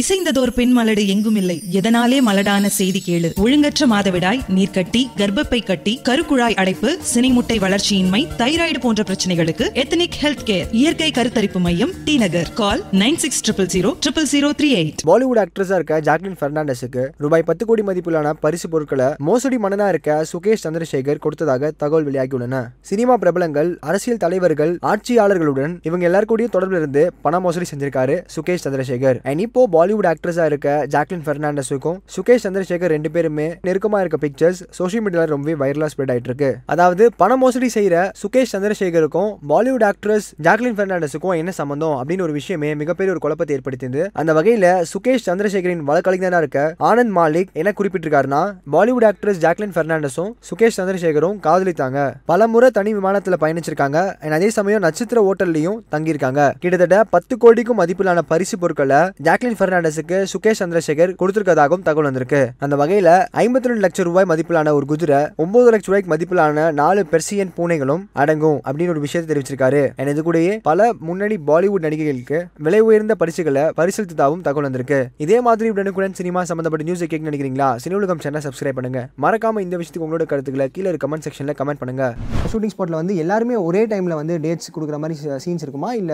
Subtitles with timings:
[0.00, 3.28] இசைந்ததோர் பெண் மலடு எங்கும் இல்லை எதனாலே மலடான செய்தி கேளு.
[3.44, 10.68] ஒழுங்கற்ற மாதவிடாய் நீர்க்கட்டி கர்ப்பப்பை கட்டி கருக்குழாய் அடைப்பு சினைமுட்டை வளர்ச்சியின்மை தைராய்டு போன்ற பிரச்சனைகளுக்கு எத்தனிக் ஹெல்த் கேர்
[10.70, 12.52] இயற்கை கருத்தரிப்பு மையம் T Nagar.
[12.52, 15.02] Call nine six triple zero triple zero three eight.
[15.10, 20.64] Bollywood ஆக்ட்ரஸா இருக்க ஜாக்லின் பெர்னாண்டஸுக்கு ரூபாய் பத்து கோடி மதிப்பிலான பரிசு பொருட்களை மோசடி மன்னனா இருக்க சுகேஷ்
[20.64, 22.64] சந்திரசேகர் கொடுத்ததாக தகவல் வெளியாகியுள்ளன.
[22.80, 29.20] சினிமா பிரபலங்கள் அரசியல் தலைவர்கள் ஆட்சியாளர்களுடன் இவங்க எல்லாருக்கூடிய தொடர்பில் இருந்து பண மோசடி செஞ்சிருக்காரு சுகேஷ் சந்திரசேகர்.
[29.22, 35.04] அண்ட் இப்போ பாலிவுட் ஆக்ட்ரஸாக இருக்க ஜாக்லின் பெர்னாண்டஸுக்கும் சுகேஷ் சந்திரசேகர் ரெண்டு பேருமே நெருக்கமா இருக்க பிக்சர்ஸ் சோஷியல்
[35.04, 36.50] மீடியாவில் ரொம்பவே வைரலா ஸ்ப்ரெட் ஆயிட்டு இருக்கு.
[36.72, 42.70] அதாவது பண மோசடி செய்யற சுகேஷ் சந்திரசேகருக்கும் பாலிவுட் ஆக்ட்ரஸ் ஜாக்லின் பெர்னாண்டஸுக்கும் என்ன சம்பந்தம் அப்படின்னு ஒரு விஷயமே
[42.82, 44.02] மிகப்பெரிய ஒரு குழப்பத்தை ஏற்படுத்தியது.
[44.20, 46.60] அந்த வகையில் சுகேஷ் சந்திரசேகரின் வழக்கறிஞராக இருக்க
[46.90, 48.42] ஆனந்த் மாலிக் என்ன குறிப்பிட்டிருக்காருன்னா
[48.74, 51.98] பாலிவுட் ஆக்ட்ரஸ் ஜாக்லின் பெர்னாண்டஸும் சுகேஷ் சந்திரசேகரும் காதலித்தாங்க.
[52.32, 53.98] பல முறை தனி விமானத்தில் பயணிச்சிருக்காங்க.
[54.38, 56.40] அதே சமயம் நட்சத்திர ஓட்டல்லையும் தங்கியிருக்காங்க.
[56.62, 62.40] கிட்டத்தட்ட பத்து கோடிக்கும் மதிப்பிலான பரிசு பொருட்களை ஜாக்லின் பெர்னாண்டஸுக்கு சுகேஷ் சந்திரசேகர் கொடுத்திருக்கதாகவும் தகவல் வந்திருக்கு.
[62.64, 63.10] அந்த வகையில
[63.42, 68.58] ஐம்பத்தி ரெண்டு லட்சம் ரூபாய் மதிப்பிலான ஒரு குதிரை ஒன்பது லட்சம் ரூபாய்க்கு மதிப்பிலான நாலு பெர்சியன் பூனைகளும் அடங்கும்
[68.66, 69.82] அப்படின்னு ஒரு விஷயத்தை தெரிவிச்சிருக்காரு.
[70.00, 75.00] And இது கூடயே பல முன்னணி பாலிவுட் நடிகைகளுக்கு விலை உயர்ந்த பரிசுகளை பரிசளித்ததாகவும் தகவல் வந்திருக்கு.
[75.26, 77.70] இதே மாதிரி உடனுக்குடன் சினிமா சம்பந்தப்பட்ட நியூஸ் கேட்க நினைக்கிறீங்களா?
[77.84, 79.02] சினி உலகம் சேனல் சப்ஸ்கிரைப் பண்ணுங்க.
[79.26, 82.06] மறக்காம இந்த விஷயத்துக்கு உங்களோட கருத்துக்களை கீழே கமெண்ட் செக்ஷன்ல கமெண்ட் பண்ணுங்க.
[82.52, 85.92] ஷூட்டிங் ஸ்பாட்ல வந்து எல்லாருமே ஒரே டைம்ல வந்து டேட்ஸ் கொடுக்குற மாதிரி சீன்ஸ் இருக்குமா?
[86.02, 86.12] இல்ல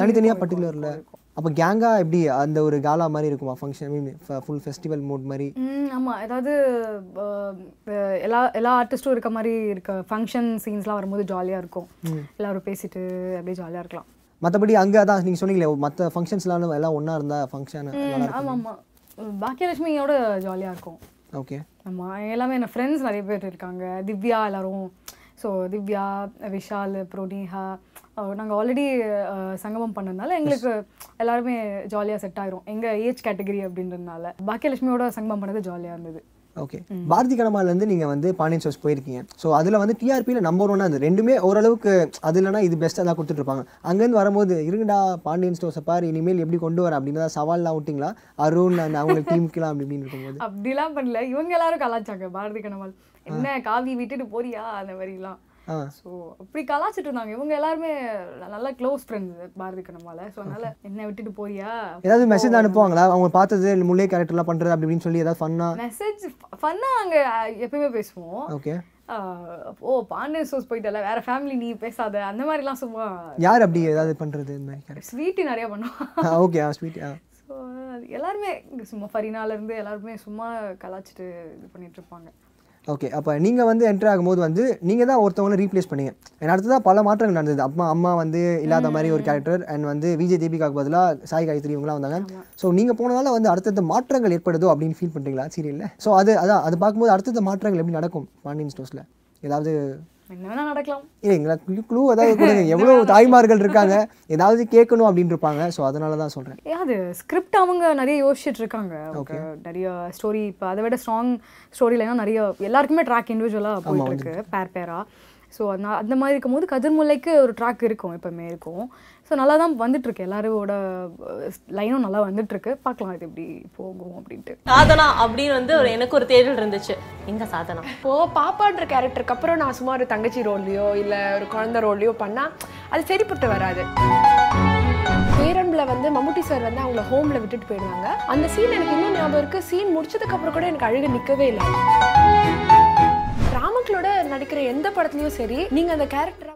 [0.00, 0.90] தனித்தனியா பர்டிகுலர்ல
[1.38, 3.54] அப்போ கேங்கா எப்படி அந்த ஒரு காலா மாதிரி இருக்குமா?
[3.60, 4.06] Function mean
[4.44, 5.48] full festival mood மாதிரி?
[5.96, 6.52] ஆமாம் ஏதாவது
[8.26, 11.88] எல்லா எல்லா ஆர்டிஸ்ட்டும் இருக்க மாதிரி இருக்க ஃபங்க்ஷன் சீன்ஸ்லாம் வரும்போது ஜாலியாக இருக்கும்.
[12.38, 13.02] எல்லாரும் பேசிட்டு
[13.38, 14.08] அப்படியே ஜாலியாக இருக்கலாம்.
[14.44, 17.90] மற்றபடி அங்கே அதான் நீங்கள் சொன்னீங்களே மற்ற ஃபங்க்ஷன்ஸ்லாம் எல்லாம் ஒன்றா இருந்தால் ஃபங்க்ஷன்
[18.38, 18.80] ஆமாம் ஆமாம்
[19.44, 20.14] பாக்கியலட்சுமியோட
[20.46, 20.98] ஜாலியாக இருக்கும்.
[21.40, 21.58] ஓகே
[21.90, 23.84] ஆமாம் எல்லாமே என்ன ஃப்ரெண்ட்ஸ் நிறைய பேர் இருக்காங்க.
[24.08, 24.84] திவ்யா எல்லாரும்
[25.42, 26.06] ஸோ திவ்யா
[26.54, 27.64] விஷால் புரோனிஹா
[28.38, 28.84] நாங்கள் ஆல்ரெடி
[29.64, 30.70] சங்கமம் பண்ணதுனால எங்களுக்கு
[31.22, 31.56] எல்லாருமே
[31.92, 32.64] ஜாலியாக செட் ஆயிரும்.
[32.72, 34.32] எங்கள் ஏஜ் கேட்டகரி அப்படின்றதுனால.
[34.48, 36.20] பாக்கியலட்சுமியோட சங்கமம் பண்ணது ஜாலியாக இருந்தது.
[36.62, 36.78] ஓகே
[37.10, 39.20] பாரதி கனமாலேருந்து நீங்கள் வந்து பாண்டியன் ஷோஸ் போயிருக்கீங்க.
[39.40, 41.06] ஸோ அதில் வந்து டிஆர்பியில் நம்பர் ஒன்னாக இருந்தது.
[41.06, 41.92] ரெண்டுமே ஓரளவுக்கு
[42.28, 46.82] அது இல்லைனா இது பெஸ்ட்டாக தான் கொடுத்துட்ருப்பாங்க அங்கேருந்து வரும்போது இருங்கடா பாண்டியன் ஸ்டோர்ஸை பாரு இனிமேல் எப்படி கொண்டு
[46.84, 46.92] வர?
[47.00, 48.10] அப்படின்னு தான் சவால்லாம் விட்டிங்களா?
[48.46, 50.38] அருண் அந்த அவங்க டீமுக்கெல்லாம் அப்படி இப்படின்னு இருக்கும்போது?
[50.46, 51.20] அப்படிலாம் பண்ணல.
[51.34, 52.94] இவங்க எல்லாரும் கலாச்சாங்க பாரதி கனவால்
[53.32, 54.64] என்ன காவி விட்டுட்டு போறியா?
[54.80, 55.40] அந்த மாதிரிலாம்.
[55.98, 56.08] ஸோ
[56.42, 57.32] அப்படி கலாச்சிட்டு இருந்தாங்க.
[57.36, 57.92] இவங்க எல்லாருமே
[58.52, 61.70] நல்ல க்ளோஸ் ஃப்ரெண்ட்ஸ் பாரதி கனவால ஸோ அதனால என்ன விட்டுட்டு போறியா?
[62.06, 63.04] ஏதாவது மெசேஜ் அனுப்புவாங்களா?
[63.14, 66.22] அவங்க பார்த்தது முல்லை கேரக்டர்லாம் பண்ணுறது அப்படி இப்படின்னு சொல்லி ஏதாவது ஃபன்னாக மெசேஜ்
[66.62, 67.22] ஃபன்னாக அங்கே
[67.66, 68.46] எப்பயுமே பேசுவோம்.
[68.58, 68.76] ஓகே.
[69.88, 72.22] ஓ பாண்டியன் ஷோஸ் போயிட்டல வேற ஃபேமிலி நீ பேசாத.
[72.30, 73.04] அந்த மாதிரிலாம் சும்மா
[73.46, 76.98] யார் அப்படி ஏதாவது பண்ணுறது இந்த மாதிரி கேரக்டர் ஸ்வீட்டு நிறைய பண்ணுவான் ஓகே ஸ்வீட்
[77.40, 77.56] ஸோ
[78.18, 78.52] எல்லாருமே
[78.92, 80.48] சும்மா ஃபரினால இருந்து எல்லாருமே சும்மா
[80.84, 82.28] கலாச்சிட்டு இது பண்ணிட்டு இருப்பாங்க.
[82.92, 86.12] ஓகே அப்போ நீங்கள் வந்து என்ட்ரு ஆகும்போது வந்து நீங்கள் தான் ஒருத்தவங்களை ரீப்ளேஸ் பண்ணீங்க.
[86.42, 87.62] And அடுத்ததாக பல மாற்றங்கள் நடந்தது.
[87.68, 91.98] அம்மா அம்மா வந்து இல்லாத மாதிரி ஒரு கேரக்டர் அண்ட் வந்து விஜய் தீபிகாக்கு பதிலாக சாய் காயத்ரி இவங்களாம்
[91.98, 92.18] வந்தாங்க.
[92.62, 96.78] ஸோ நீங்கள் போனதால வந்து அடுத்தடுத்த மாற்றங்கள் ஏற்படுதோ அப்படின்னு ஃபீல் பண்ணுறீங்களா சீரியலில் ஸோ அது அதான் அது
[96.84, 98.28] பார்க்கும்போது அடுத்தடுத்த மாற்றங்கள் எப்படி நடக்கும்?
[98.46, 99.02] பாண்டியன் ஸ்டோர்ஸில்
[99.42, 99.72] ஏதாவது
[100.30, 101.02] நடக்கலாம்.
[101.22, 102.62] இல்லை எங்களுக்கு க்ளூ ஏதாவது கொடுங்க.
[102.74, 103.96] எவ்வளோ தாய்மார்கள் இருக்காங்க?
[104.26, 108.94] ஏதாவது கேட்கணும் அப்படின்னு இருப்பாங்க ஸோ அதனால தான் சொல்கிறேன் அது ஸ்கிரிப்ட் அவங்க நிறைய யோசிச்சுட்டு இருக்காங்க.
[109.68, 109.86] நிறைய
[110.18, 111.32] ஸ்டோரி இப்போ அதை விட ஸ்ட்ராங்
[111.78, 114.98] ஸ்டோரிலாம் நிறைய எல்லாருக்குமே ட்ராக் இண்டிவிஜுவலாக போயிட்டு இருக்கு பேர் பேரா
[115.56, 118.84] ஸோ அந்த அந்த மாதிரி இருக்கும்போது கதிர்முல்லைக்கு ஒரு ட்ராக் இருக்கும் எப்பவுமே இருக்கும்.
[119.28, 120.72] ஸோ நல்லா தான் வந்துட்டு இருக்கு எல்லாரோட
[121.78, 123.46] லைனும் நல்லா வந்துட்டு இருக்கு பார்க்கலாம் இது எப்படி
[123.78, 124.52] போகும் அப்படின்ட்டு.
[124.72, 126.94] சாதனா அப்படின்னு வந்து ஒரு எனக்கு ஒரு தேடல் இருந்துச்சு.
[127.32, 127.82] எங்க சாதனா?
[127.94, 132.52] இப்போ பாப்பான்ற கேரக்டருக்கு அப்புறம் நான் சும்மா ஒரு தங்கச்சி ரோல்லையோ இல்லை ஒரு குழந்தை ரோல்லையோ பண்ணால்
[132.92, 133.84] அது சரிப்பட்டு வராது.
[135.38, 138.08] பேரன்பில் வந்து மம்முட்டி சார் வந்து அவங்கள ஹோமில் விட்டுட்டு போயிடுவாங்க.
[138.32, 139.60] அந்த சீன் எனக்கு இன்னும் ஞாபகம் இருக்கு.
[139.70, 141.64] சீன் முடிச்சதுக்கு அப்புறம் கூட எனக்கு அழுக நிற்கவே இல்லை.
[143.88, 146.44] ராமக்களோட நடிக்கிற எந்த படத்துலையும் சரி நீங்கள் அந்த கேரக்டர்